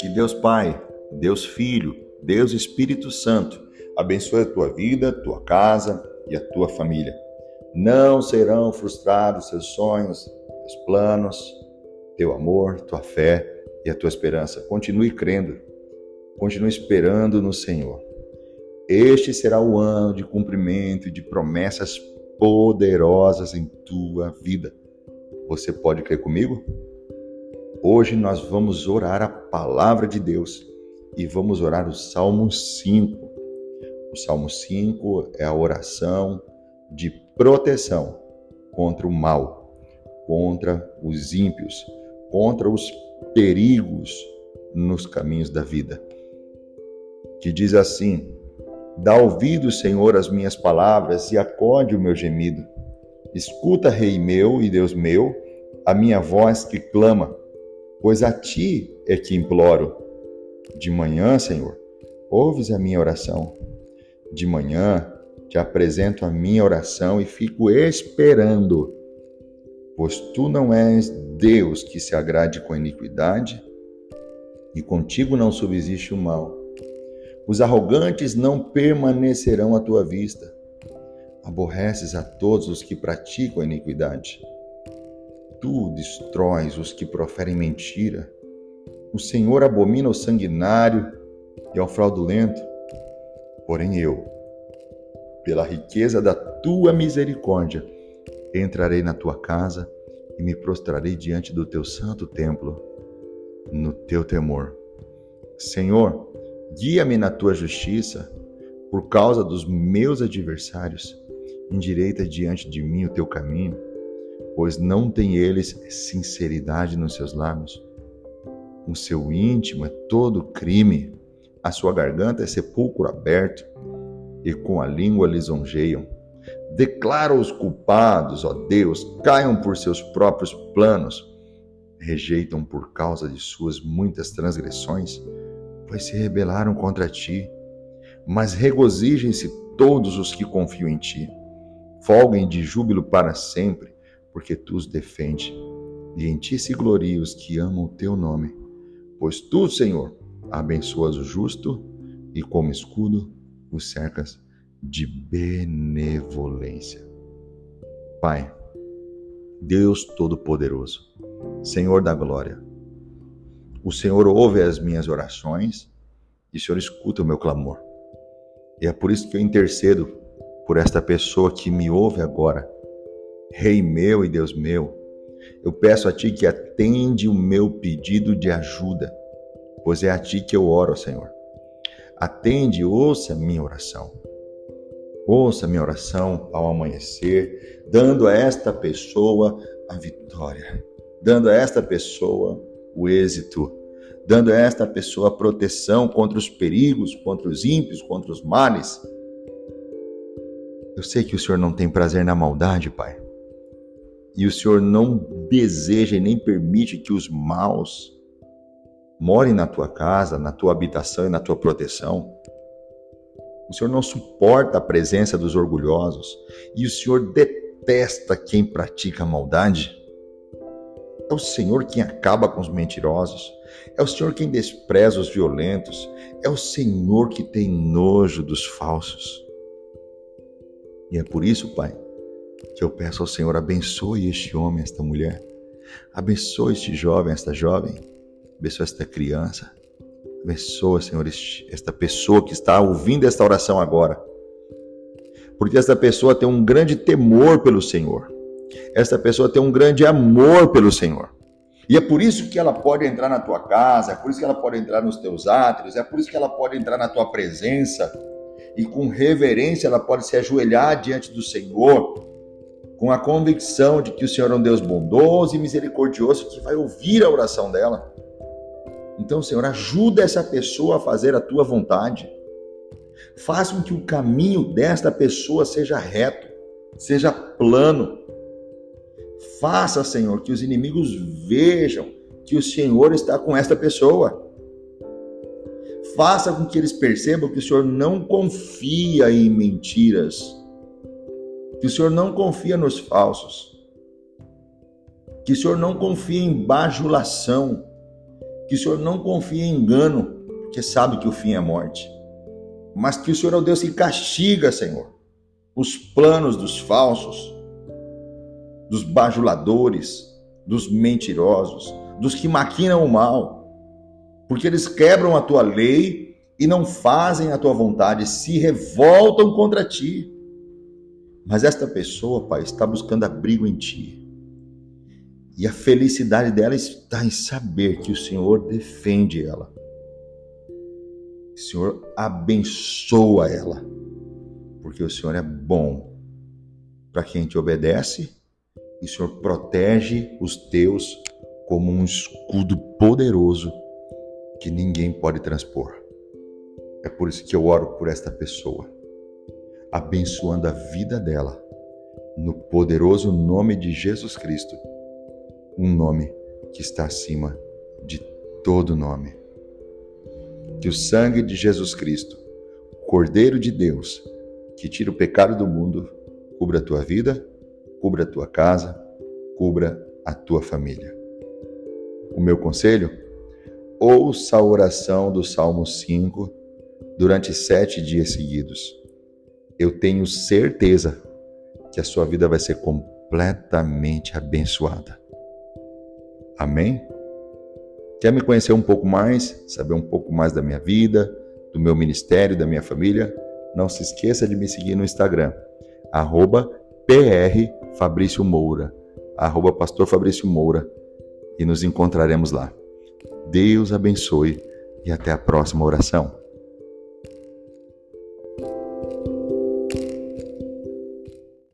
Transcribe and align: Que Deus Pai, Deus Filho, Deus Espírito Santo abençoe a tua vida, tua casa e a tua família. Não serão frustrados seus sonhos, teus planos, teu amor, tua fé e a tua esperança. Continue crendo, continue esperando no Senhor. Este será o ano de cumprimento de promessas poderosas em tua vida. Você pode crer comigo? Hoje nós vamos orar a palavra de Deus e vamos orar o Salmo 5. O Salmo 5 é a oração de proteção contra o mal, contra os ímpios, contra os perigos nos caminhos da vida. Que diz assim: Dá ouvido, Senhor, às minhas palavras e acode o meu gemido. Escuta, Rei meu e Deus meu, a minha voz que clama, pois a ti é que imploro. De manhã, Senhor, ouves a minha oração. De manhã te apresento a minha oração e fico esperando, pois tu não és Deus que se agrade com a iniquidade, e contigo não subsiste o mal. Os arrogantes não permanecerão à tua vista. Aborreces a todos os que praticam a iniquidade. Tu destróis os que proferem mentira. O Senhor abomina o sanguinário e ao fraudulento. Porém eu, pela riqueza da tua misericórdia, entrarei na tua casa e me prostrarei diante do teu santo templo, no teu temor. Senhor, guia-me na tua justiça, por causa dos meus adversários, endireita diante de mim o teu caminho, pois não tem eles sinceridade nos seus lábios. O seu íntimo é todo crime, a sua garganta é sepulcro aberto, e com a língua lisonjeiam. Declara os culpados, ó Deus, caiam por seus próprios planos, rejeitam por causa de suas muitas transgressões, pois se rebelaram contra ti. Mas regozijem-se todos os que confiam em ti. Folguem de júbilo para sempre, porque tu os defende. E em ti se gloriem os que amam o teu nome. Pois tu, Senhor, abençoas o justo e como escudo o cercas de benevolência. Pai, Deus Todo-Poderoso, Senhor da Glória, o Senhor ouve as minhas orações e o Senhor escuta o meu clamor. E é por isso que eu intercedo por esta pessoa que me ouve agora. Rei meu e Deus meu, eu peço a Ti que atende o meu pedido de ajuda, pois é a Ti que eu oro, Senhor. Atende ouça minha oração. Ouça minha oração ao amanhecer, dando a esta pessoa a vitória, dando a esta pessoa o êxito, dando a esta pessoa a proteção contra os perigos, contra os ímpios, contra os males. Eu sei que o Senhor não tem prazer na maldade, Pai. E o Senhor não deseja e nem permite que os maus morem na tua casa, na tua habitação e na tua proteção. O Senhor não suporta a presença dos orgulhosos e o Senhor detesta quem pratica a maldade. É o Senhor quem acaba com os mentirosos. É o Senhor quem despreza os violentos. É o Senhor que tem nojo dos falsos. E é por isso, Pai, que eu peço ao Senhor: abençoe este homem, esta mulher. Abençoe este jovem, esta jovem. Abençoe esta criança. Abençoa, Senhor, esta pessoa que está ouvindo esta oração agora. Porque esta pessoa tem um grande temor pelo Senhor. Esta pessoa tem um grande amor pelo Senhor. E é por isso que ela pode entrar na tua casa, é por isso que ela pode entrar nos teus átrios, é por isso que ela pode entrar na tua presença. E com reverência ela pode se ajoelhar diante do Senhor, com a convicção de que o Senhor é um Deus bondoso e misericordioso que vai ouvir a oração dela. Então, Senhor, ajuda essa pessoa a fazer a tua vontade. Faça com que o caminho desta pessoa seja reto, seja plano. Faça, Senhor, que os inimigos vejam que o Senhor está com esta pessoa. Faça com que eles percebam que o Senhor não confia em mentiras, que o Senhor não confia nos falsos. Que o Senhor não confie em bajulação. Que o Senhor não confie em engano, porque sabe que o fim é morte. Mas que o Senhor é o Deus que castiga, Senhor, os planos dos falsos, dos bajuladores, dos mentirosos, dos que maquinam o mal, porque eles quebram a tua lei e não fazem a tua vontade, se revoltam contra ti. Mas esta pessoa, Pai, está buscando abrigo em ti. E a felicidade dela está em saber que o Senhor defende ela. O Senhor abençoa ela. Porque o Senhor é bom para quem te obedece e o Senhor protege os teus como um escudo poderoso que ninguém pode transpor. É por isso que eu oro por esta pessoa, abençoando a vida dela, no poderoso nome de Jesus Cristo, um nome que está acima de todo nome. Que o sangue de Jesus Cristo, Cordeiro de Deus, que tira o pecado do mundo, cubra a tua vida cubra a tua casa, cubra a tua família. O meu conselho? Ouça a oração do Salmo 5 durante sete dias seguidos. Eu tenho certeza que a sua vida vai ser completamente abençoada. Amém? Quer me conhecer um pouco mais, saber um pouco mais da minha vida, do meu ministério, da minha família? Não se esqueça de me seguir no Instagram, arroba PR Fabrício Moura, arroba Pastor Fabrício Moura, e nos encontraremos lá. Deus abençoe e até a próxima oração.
Que 0.00 0.08
Deus 0.08 0.34
Pai, 0.34 0.80
Deus 1.12 1.44
Filho, 1.44 1.94
Deus 2.22 2.52
Espírito 2.52 3.10
Santo 3.10 3.66
abençoe 3.96 4.42
a 4.42 4.46
tua 4.46 4.72
vida, 4.72 5.12
tua 5.12 5.42
casa 5.42 6.02
e 6.28 6.36
a 6.36 6.40
tua 6.40 6.68
família. 6.68 7.14
Não 7.74 8.20
serão 8.20 8.72
frustrados 8.72 9.48
seus 9.48 9.66
sonhos, 9.74 10.24
teus 10.24 10.76
planos, 10.84 11.54
teu 12.16 12.32
amor, 12.32 12.80
tua 12.80 13.00
fé 13.00 13.46
e 13.84 13.90
a 13.90 13.94
tua 13.94 14.08
esperança. 14.08 14.60
Continue 14.62 15.10
crendo, 15.10 15.58
continue 16.38 16.68
esperando 16.68 17.40
no 17.40 17.52
Senhor. 17.52 18.00
Este 18.88 19.32
será 19.34 19.60
o 19.60 19.78
ano 19.78 20.14
de 20.14 20.24
cumprimento 20.24 21.10
de 21.10 21.22
promessas 21.22 21.98
poderosas 22.38 23.54
em 23.54 23.66
tua 23.84 24.34
vida. 24.42 24.72
Você 25.48 25.72
pode 25.72 26.02
crer 26.02 26.20
comigo? 26.20 26.64
Hoje 27.80 28.16
nós 28.16 28.40
vamos 28.40 28.88
orar 28.88 29.22
a 29.22 29.28
palavra 29.28 30.08
de 30.08 30.18
Deus 30.18 30.66
e 31.16 31.24
vamos 31.24 31.60
orar 31.60 31.88
o 31.88 31.94
Salmo 31.94 32.50
5. 32.50 33.16
O 34.12 34.16
Salmo 34.16 34.50
5 34.50 35.30
é 35.38 35.44
a 35.44 35.54
oração 35.54 36.42
de 36.90 37.10
proteção 37.36 38.18
contra 38.72 39.06
o 39.06 39.12
mal, 39.12 39.78
contra 40.26 40.92
os 41.00 41.32
ímpios, 41.32 41.86
contra 42.30 42.68
os 42.68 42.90
perigos 43.32 44.12
nos 44.74 45.06
caminhos 45.06 45.48
da 45.48 45.62
vida. 45.62 46.02
Que 47.40 47.52
diz 47.52 47.72
assim: 47.72 48.28
Dá 48.98 49.16
ouvido, 49.16 49.70
Senhor, 49.70 50.16
às 50.16 50.28
minhas 50.28 50.56
palavras 50.56 51.30
e 51.30 51.38
acode 51.38 51.94
o 51.94 52.00
meu 52.00 52.16
gemido. 52.16 52.66
Escuta, 53.36 53.90
Rei 53.90 54.18
meu 54.18 54.62
e 54.62 54.70
Deus 54.70 54.94
meu, 54.94 55.36
a 55.84 55.94
minha 55.94 56.18
voz 56.18 56.64
que 56.64 56.80
clama, 56.80 57.36
pois 58.00 58.22
a 58.22 58.32
ti 58.32 58.90
é 59.06 59.14
que 59.14 59.36
imploro. 59.36 59.94
De 60.78 60.90
manhã, 60.90 61.38
Senhor, 61.38 61.78
ouves 62.30 62.70
a 62.70 62.78
minha 62.78 62.98
oração. 62.98 63.52
De 64.32 64.46
manhã 64.46 65.12
te 65.50 65.58
apresento 65.58 66.24
a 66.24 66.30
minha 66.30 66.64
oração 66.64 67.20
e 67.20 67.26
fico 67.26 67.70
esperando, 67.70 68.94
pois 69.98 70.18
tu 70.32 70.48
não 70.48 70.72
és 70.72 71.10
Deus 71.36 71.82
que 71.82 72.00
se 72.00 72.16
agrade 72.16 72.62
com 72.62 72.72
a 72.72 72.78
iniquidade, 72.78 73.62
e 74.74 74.80
contigo 74.80 75.36
não 75.36 75.52
subsiste 75.52 76.14
o 76.14 76.16
mal. 76.16 76.56
Os 77.46 77.60
arrogantes 77.60 78.34
não 78.34 78.60
permanecerão 78.70 79.76
à 79.76 79.80
tua 79.80 80.02
vista. 80.02 80.55
Aborreces 81.46 82.16
a 82.16 82.24
todos 82.24 82.68
os 82.68 82.82
que 82.82 82.96
praticam 82.96 83.62
a 83.62 83.64
iniquidade. 83.64 84.42
Tu 85.60 85.94
destróis 85.94 86.76
os 86.76 86.92
que 86.92 87.06
proferem 87.06 87.54
mentira. 87.54 88.28
O 89.12 89.18
Senhor 89.20 89.62
abomina 89.62 90.08
o 90.08 90.14
sanguinário 90.14 91.12
e 91.72 91.78
ao 91.78 91.86
fraudulento. 91.86 92.60
Porém 93.64 93.96
eu, 93.96 94.26
pela 95.44 95.64
riqueza 95.64 96.20
da 96.20 96.34
tua 96.34 96.92
misericórdia, 96.92 97.86
entrarei 98.52 99.00
na 99.00 99.14
tua 99.14 99.40
casa 99.40 99.88
e 100.36 100.42
me 100.42 100.56
prostrarei 100.56 101.14
diante 101.14 101.54
do 101.54 101.64
teu 101.64 101.84
santo 101.84 102.26
templo, 102.26 102.82
no 103.70 103.92
teu 103.92 104.24
temor. 104.24 104.76
Senhor, 105.56 106.28
guia-me 106.76 107.16
na 107.16 107.30
tua 107.30 107.54
justiça, 107.54 108.28
por 108.90 109.08
causa 109.08 109.44
dos 109.44 109.64
meus 109.64 110.20
adversários, 110.20 111.16
endireita 111.70 112.26
diante 112.26 112.68
de 112.68 112.82
mim 112.82 113.04
o 113.04 113.10
teu 113.10 113.26
caminho, 113.26 113.76
pois 114.54 114.78
não 114.78 115.10
tem 115.10 115.36
eles 115.36 115.78
sinceridade 115.88 116.96
nos 116.96 117.14
seus 117.14 117.32
lábios. 117.32 117.82
O 118.86 118.94
seu 118.94 119.32
íntimo 119.32 119.84
é 119.84 119.88
todo 120.08 120.44
crime, 120.44 121.12
a 121.62 121.72
sua 121.72 121.92
garganta 121.92 122.42
é 122.42 122.46
sepulcro 122.46 123.08
aberto, 123.08 123.64
e 124.44 124.54
com 124.54 124.80
a 124.80 124.86
língua 124.86 125.26
lisonjeiam. 125.26 126.06
Declara 126.76 127.34
os 127.34 127.50
culpados, 127.50 128.44
ó 128.44 128.52
Deus, 128.68 129.04
caiam 129.24 129.56
por 129.60 129.76
seus 129.76 130.00
próprios 130.00 130.54
planos, 130.72 131.26
rejeitam 131.98 132.64
por 132.64 132.92
causa 132.92 133.28
de 133.28 133.40
suas 133.40 133.80
muitas 133.80 134.30
transgressões, 134.30 135.20
pois 135.88 136.04
se 136.04 136.16
rebelaram 136.16 136.74
contra 136.74 137.08
ti. 137.08 137.50
Mas 138.24 138.54
regozijem-se 138.54 139.50
todos 139.76 140.18
os 140.18 140.34
que 140.34 140.44
confiam 140.44 140.88
em 140.88 140.98
ti. 140.98 141.28
Folguem 142.06 142.48
de 142.48 142.62
júbilo 142.62 143.02
para 143.02 143.34
sempre, 143.34 143.92
porque 144.32 144.54
tu 144.54 144.76
os 144.76 144.86
defende. 144.86 145.52
E 146.16 146.26
em 146.26 146.38
ti 146.38 146.56
se 146.56 146.72
gloriem 146.72 147.18
os 147.18 147.34
que 147.34 147.58
amam 147.58 147.86
o 147.86 147.88
teu 147.88 148.14
nome. 148.14 148.54
Pois 149.18 149.40
tu, 149.40 149.68
Senhor, 149.68 150.16
abençoas 150.48 151.16
o 151.16 151.24
justo 151.24 151.84
e 152.32 152.42
como 152.42 152.70
escudo 152.70 153.34
o 153.72 153.80
cercas 153.80 154.40
de 154.80 155.04
benevolência. 155.04 157.04
Pai, 158.20 158.54
Deus 159.60 160.04
Todo-Poderoso, 160.04 161.12
Senhor 161.64 162.04
da 162.04 162.14
Glória, 162.14 162.62
o 163.82 163.90
Senhor 163.90 164.28
ouve 164.28 164.62
as 164.62 164.78
minhas 164.78 165.08
orações 165.08 165.90
e 166.54 166.58
o 166.58 166.60
Senhor 166.60 166.78
escuta 166.78 167.22
o 167.22 167.26
meu 167.26 167.36
clamor. 167.36 167.80
E 168.80 168.86
é 168.86 168.92
por 168.92 169.10
isso 169.10 169.28
que 169.28 169.36
eu 169.36 169.40
intercedo 169.40 170.24
por 170.66 170.76
esta 170.76 171.00
pessoa 171.00 171.52
que 171.52 171.70
me 171.70 171.88
ouve 171.88 172.20
agora. 172.20 172.68
Rei 173.52 173.80
meu 173.80 174.24
e 174.24 174.28
Deus 174.28 174.52
meu, 174.52 174.92
eu 175.64 175.72
peço 175.72 176.08
a 176.08 176.12
Ti 176.12 176.32
que 176.32 176.46
atende 176.46 177.28
o 177.28 177.34
meu 177.34 177.70
pedido 177.70 178.34
de 178.34 178.50
ajuda, 178.50 179.12
pois 179.84 180.02
é 180.02 180.10
a 180.10 180.18
Ti 180.18 180.40
que 180.40 180.56
eu 180.56 180.68
oro, 180.68 180.96
Senhor. 180.96 181.30
Atende 182.16 182.84
ouça 182.84 183.34
minha 183.34 183.62
oração. 183.62 184.12
Ouça 185.26 185.66
minha 185.66 185.82
oração 185.82 186.48
ao 186.52 186.68
amanhecer, 186.68 187.84
dando 187.90 188.26
a 188.26 188.34
esta 188.34 188.72
pessoa 188.72 189.58
a 189.88 189.98
vitória, 189.98 190.84
dando 191.22 191.48
a 191.48 191.54
esta 191.54 191.82
pessoa 191.82 192.60
o 192.94 193.08
êxito, 193.08 193.70
dando 194.26 194.52
a 194.52 194.56
esta 194.56 194.86
pessoa 194.86 195.28
a 195.28 195.32
proteção 195.32 196.08
contra 196.08 196.38
os 196.38 196.48
perigos, 196.48 197.14
contra 197.16 197.48
os 197.48 197.64
ímpios, 197.64 198.02
contra 198.02 198.32
os 198.32 198.42
males. 198.42 199.00
Eu 200.96 201.02
sei 201.02 201.22
que 201.22 201.36
o 201.36 201.38
Senhor 201.38 201.58
não 201.58 201.74
tem 201.74 201.90
prazer 201.90 202.24
na 202.24 202.34
maldade, 202.34 202.88
Pai. 202.88 203.20
E 204.34 204.46
o 204.46 204.50
Senhor 204.50 204.80
não 204.80 205.46
deseja 205.50 206.16
e 206.16 206.20
nem 206.20 206.38
permite 206.38 206.96
que 206.96 207.12
os 207.12 207.28
maus 207.28 208.16
morem 209.20 209.52
na 209.52 209.66
tua 209.66 209.88
casa, 209.88 210.38
na 210.38 210.52
tua 210.52 210.72
habitação 210.72 211.26
e 211.26 211.28
na 211.28 211.38
tua 211.38 211.54
proteção. 211.54 212.34
O 213.68 213.74
Senhor 213.74 213.90
não 213.90 214.00
suporta 214.00 214.78
a 214.78 214.80
presença 214.80 215.36
dos 215.36 215.54
orgulhosos 215.54 216.34
e 216.74 216.86
o 216.86 216.90
Senhor 216.90 217.30
detesta 217.30 218.34
quem 218.34 218.64
pratica 218.64 219.22
a 219.22 219.26
maldade. 219.26 219.94
É 221.30 221.34
o 221.34 221.38
Senhor 221.38 221.84
quem 221.84 222.02
acaba 222.02 222.48
com 222.48 222.60
os 222.60 222.70
mentirosos. 222.70 223.52
É 223.98 224.02
o 224.02 224.06
Senhor 224.06 224.32
quem 224.32 224.50
despreza 224.50 225.20
os 225.20 225.28
violentos. 225.28 226.08
É 226.42 226.48
o 226.48 226.56
Senhor 226.56 227.28
que 227.28 227.42
tem 227.42 227.68
nojo 227.68 228.42
dos 228.42 228.64
falsos. 228.64 229.45
E 231.10 231.18
é 231.18 231.22
por 231.22 231.44
isso, 231.44 231.74
Pai, 231.74 231.96
que 232.74 232.82
eu 232.82 232.90
peço 232.90 233.22
ao 233.22 233.26
Senhor: 233.26 233.56
abençoe 233.56 234.28
este 234.28 234.56
homem, 234.56 234.82
esta 234.82 235.02
mulher. 235.02 235.42
Abençoe 236.12 236.72
este 236.72 236.94
jovem, 236.94 237.32
esta 237.32 237.52
jovem. 237.52 237.94
Abençoe 238.58 238.84
esta 238.84 239.04
criança. 239.04 239.70
Abençoa, 240.42 241.00
Senhor, 241.00 241.26
esta 241.26 241.92
pessoa 241.92 242.44
que 242.44 242.52
está 242.52 242.80
ouvindo 242.80 243.26
esta 243.26 243.42
oração 243.42 243.80
agora. 243.80 244.20
Porque 245.58 245.78
esta 245.78 245.96
pessoa 245.96 246.34
tem 246.34 246.48
um 246.48 246.64
grande 246.64 246.96
temor 246.96 247.60
pelo 247.60 247.80
Senhor. 247.82 248.32
Esta 248.94 249.18
pessoa 249.18 249.48
tem 249.48 249.60
um 249.60 249.72
grande 249.72 250.04
amor 250.04 250.68
pelo 250.68 250.92
Senhor. 250.92 251.34
E 251.88 251.96
é 251.96 252.00
por 252.00 252.20
isso 252.20 252.50
que 252.50 252.58
ela 252.58 252.72
pode 252.72 253.06
entrar 253.06 253.28
na 253.28 253.38
tua 253.38 253.60
casa, 253.60 254.12
é 254.12 254.16
por 254.16 254.30
isso 254.30 254.40
que 254.40 254.44
ela 254.44 254.54
pode 254.54 254.76
entrar 254.76 255.02
nos 255.02 255.18
teus 255.18 255.46
átrios, 255.46 255.94
é 255.94 256.02
por 256.02 256.18
isso 256.18 256.28
que 256.28 256.36
ela 256.36 256.48
pode 256.48 256.76
entrar 256.76 256.98
na 256.98 257.08
tua 257.08 257.30
presença. 257.30 258.12
E 258.76 258.84
com 258.84 259.08
reverência 259.08 259.86
ela 259.86 259.98
pode 259.98 260.26
se 260.26 260.36
ajoelhar 260.36 261.00
diante 261.00 261.32
do 261.32 261.42
Senhor, 261.42 262.26
com 262.98 263.10
a 263.10 263.18
convicção 263.18 264.02
de 264.02 264.12
que 264.12 264.24
o 264.24 264.28
Senhor 264.28 264.50
é 264.50 264.54
um 264.54 264.62
Deus 264.62 264.80
bondoso 264.80 265.54
e 265.54 265.58
misericordioso 265.58 266.48
que 266.48 266.60
vai 266.60 266.74
ouvir 266.74 267.24
a 267.24 267.30
oração 267.30 267.70
dela. 267.70 268.12
Então, 269.18 269.42
Senhor, 269.42 269.64
ajuda 269.64 270.22
essa 270.22 270.42
pessoa 270.44 270.96
a 270.96 271.00
fazer 271.00 271.34
a 271.34 271.40
tua 271.40 271.64
vontade. 271.64 272.30
Faça 273.36 273.74
com 273.74 273.82
que 273.82 273.94
o 273.94 274.02
caminho 274.02 274.74
desta 274.74 275.10
pessoa 275.10 275.64
seja 275.64 275.98
reto, 275.98 276.46
seja 276.98 277.32
plano. 277.32 278.18
Faça, 279.60 280.04
Senhor, 280.04 280.42
que 280.42 280.52
os 280.52 280.62
inimigos 280.62 281.14
vejam 281.48 282.10
que 282.44 282.56
o 282.56 282.62
Senhor 282.62 283.12
está 283.14 283.38
com 283.38 283.56
esta 283.56 283.74
pessoa. 283.74 284.45
Faça 286.16 286.52
com 286.52 286.64
que 286.64 286.78
eles 286.78 286.92
percebam 286.92 287.50
que 287.50 287.58
o 287.58 287.62
Senhor 287.62 287.84
não 287.84 288.24
confia 288.24 289.30
em 289.30 289.50
mentiras, 289.50 290.56
que 291.80 291.86
o 291.86 291.90
Senhor 291.90 292.10
não 292.10 292.32
confia 292.32 292.76
nos 292.76 292.98
falsos. 292.98 293.76
Que 295.44 295.52
o 295.52 295.56
Senhor 295.56 295.76
não 295.76 295.94
confie 295.94 296.38
em 296.38 296.66
bajulação. 296.66 297.84
Que 298.68 298.74
o 298.74 298.78
Senhor 298.78 298.98
não 298.98 299.18
confie 299.18 299.60
em 299.60 299.74
engano, 299.74 300.44
porque 300.62 300.82
sabe 300.82 301.18
que 301.18 301.28
o 301.28 301.32
fim 301.32 301.54
é 301.54 301.60
morte. 301.60 302.10
Mas 302.94 303.16
que 303.16 303.30
o 303.30 303.34
Senhor 303.34 303.52
é 303.52 303.56
o 303.56 303.62
Deus 303.62 303.82
que 303.82 303.92
castiga, 303.92 304.72
Senhor, 304.72 305.06
os 305.76 305.96
planos 305.96 306.56
dos 306.56 306.78
falsos, 306.78 307.54
dos 308.90 309.02
bajuladores, 309.02 310.34
dos 310.66 310.90
mentirosos, 310.90 311.94
dos 312.20 312.34
que 312.34 312.48
maquinam 312.48 313.04
o 313.04 313.08
mal, 313.08 313.65
porque 314.48 314.66
eles 314.66 314.86
quebram 314.88 315.36
a 315.36 315.40
tua 315.40 315.62
lei 315.62 316.36
e 316.58 316.66
não 316.66 316.84
fazem 316.84 317.52
a 317.52 317.58
tua 317.58 317.72
vontade, 317.72 318.28
se 318.28 318.58
revoltam 318.58 319.54
contra 319.54 319.84
ti. 319.84 320.32
Mas 321.44 321.64
esta 321.64 321.86
pessoa, 321.86 322.46
Pai, 322.46 322.62
está 322.62 322.86
buscando 322.86 323.24
abrigo 323.24 323.66
em 323.66 323.76
ti. 323.76 324.26
E 325.56 325.66
a 325.66 325.72
felicidade 325.72 326.50
dela 326.50 326.74
está 326.74 327.24
em 327.24 327.30
saber 327.30 328.00
que 328.00 328.12
o 328.12 328.16
Senhor 328.16 328.66
defende 328.66 329.44
ela. 329.44 329.72
O 331.54 331.58
Senhor 331.58 332.12
abençoa 332.16 333.48
ela. 333.48 333.84
Porque 334.82 335.02
o 335.02 335.10
Senhor 335.10 335.34
é 335.34 335.42
bom 335.42 336.14
para 337.12 337.22
quem 337.22 337.46
te 337.46 337.56
obedece 337.56 338.36
e 339.00 339.06
o 339.06 339.08
Senhor 339.08 339.40
protege 339.40 340.36
os 340.40 340.56
teus 340.68 341.16
como 341.66 341.90
um 341.90 342.04
escudo 342.04 342.76
poderoso 342.98 343.72
que 344.60 344.70
ninguém 344.70 345.12
pode 345.12 345.40
transpor. 345.40 345.92
É 347.04 347.08
por 347.08 347.28
isso 347.28 347.44
que 347.44 347.54
eu 347.54 347.66
oro 347.66 347.98
por 347.98 348.08
esta 348.08 348.30
pessoa, 348.30 348.90
abençoando 349.92 350.66
a 350.66 350.72
vida 350.72 351.20
dela, 351.20 351.62
no 352.36 352.54
poderoso 352.54 353.32
nome 353.32 353.76
de 353.76 353.92
Jesus 353.92 354.36
Cristo, 354.36 354.76
um 355.78 355.94
nome 355.94 356.32
que 356.72 356.82
está 356.82 357.04
acima 357.04 357.58
de 358.04 358.18
todo 358.62 358.96
nome. 358.96 359.34
Que 360.80 360.88
o 360.88 360.92
sangue 360.92 361.42
de 361.42 361.54
Jesus 361.54 361.94
Cristo, 361.94 362.36
Cordeiro 363.06 363.58
de 363.58 363.70
Deus, 363.70 364.22
que 364.76 364.88
tira 364.88 365.10
o 365.10 365.16
pecado 365.16 365.56
do 365.56 365.66
mundo, 365.66 366.10
cubra 366.58 366.78
a 366.78 366.82
tua 366.82 367.02
vida 367.02 367.46
cubra 368.00 368.22
a 368.22 368.26
tua 368.26 368.46
casa, 368.46 368.94
cubra 369.56 370.00
a 370.24 370.32
tua 370.32 370.62
família. 370.62 371.12
O 372.32 372.40
meu 372.40 372.56
conselho? 372.56 373.10
Ouça 373.98 374.58
a 374.58 374.62
oração 374.62 375.32
do 375.32 375.42
Salmo 375.42 375.86
5 375.86 376.52
durante 377.18 377.54
sete 377.54 378.02
dias 378.02 378.32
seguidos. 378.32 378.94
Eu 379.78 379.98
tenho 379.98 380.26
certeza 380.26 381.22
que 381.90 381.98
a 381.98 382.04
sua 382.04 382.26
vida 382.26 382.46
vai 382.46 382.58
ser 382.58 382.76
completamente 382.82 384.36
abençoada. 384.36 385.18
Amém? 386.58 387.00
Quer 388.20 388.32
me 388.32 388.42
conhecer 388.42 388.74
um 388.74 388.82
pouco 388.82 389.06
mais, 389.06 389.64
saber 389.66 389.94
um 389.94 390.02
pouco 390.02 390.30
mais 390.30 390.52
da 390.52 390.60
minha 390.60 390.78
vida, 390.78 391.34
do 391.72 391.80
meu 391.80 391.96
ministério, 391.96 392.56
da 392.56 392.66
minha 392.66 392.82
família? 392.82 393.34
Não 393.74 393.88
se 393.88 394.02
esqueça 394.02 394.46
de 394.46 394.54
me 394.54 394.68
seguir 394.68 394.94
no 394.94 395.04
Instagram, 395.04 395.54
arroba 396.12 396.68
PR 397.06 397.96
Fabrício 397.96 398.44
Moura, 398.44 398.94
arroba 399.38 399.72
Pastor 399.72 400.06
Fabrício 400.06 400.46
Moura, 400.46 400.86
e 401.58 401.64
nos 401.64 401.82
encontraremos 401.82 402.52
lá. 402.52 402.70
Deus 403.50 403.92
abençoe 403.92 404.62
e 405.04 405.12
até 405.12 405.32
a 405.32 405.38
próxima 405.38 405.84
oração. 405.84 406.45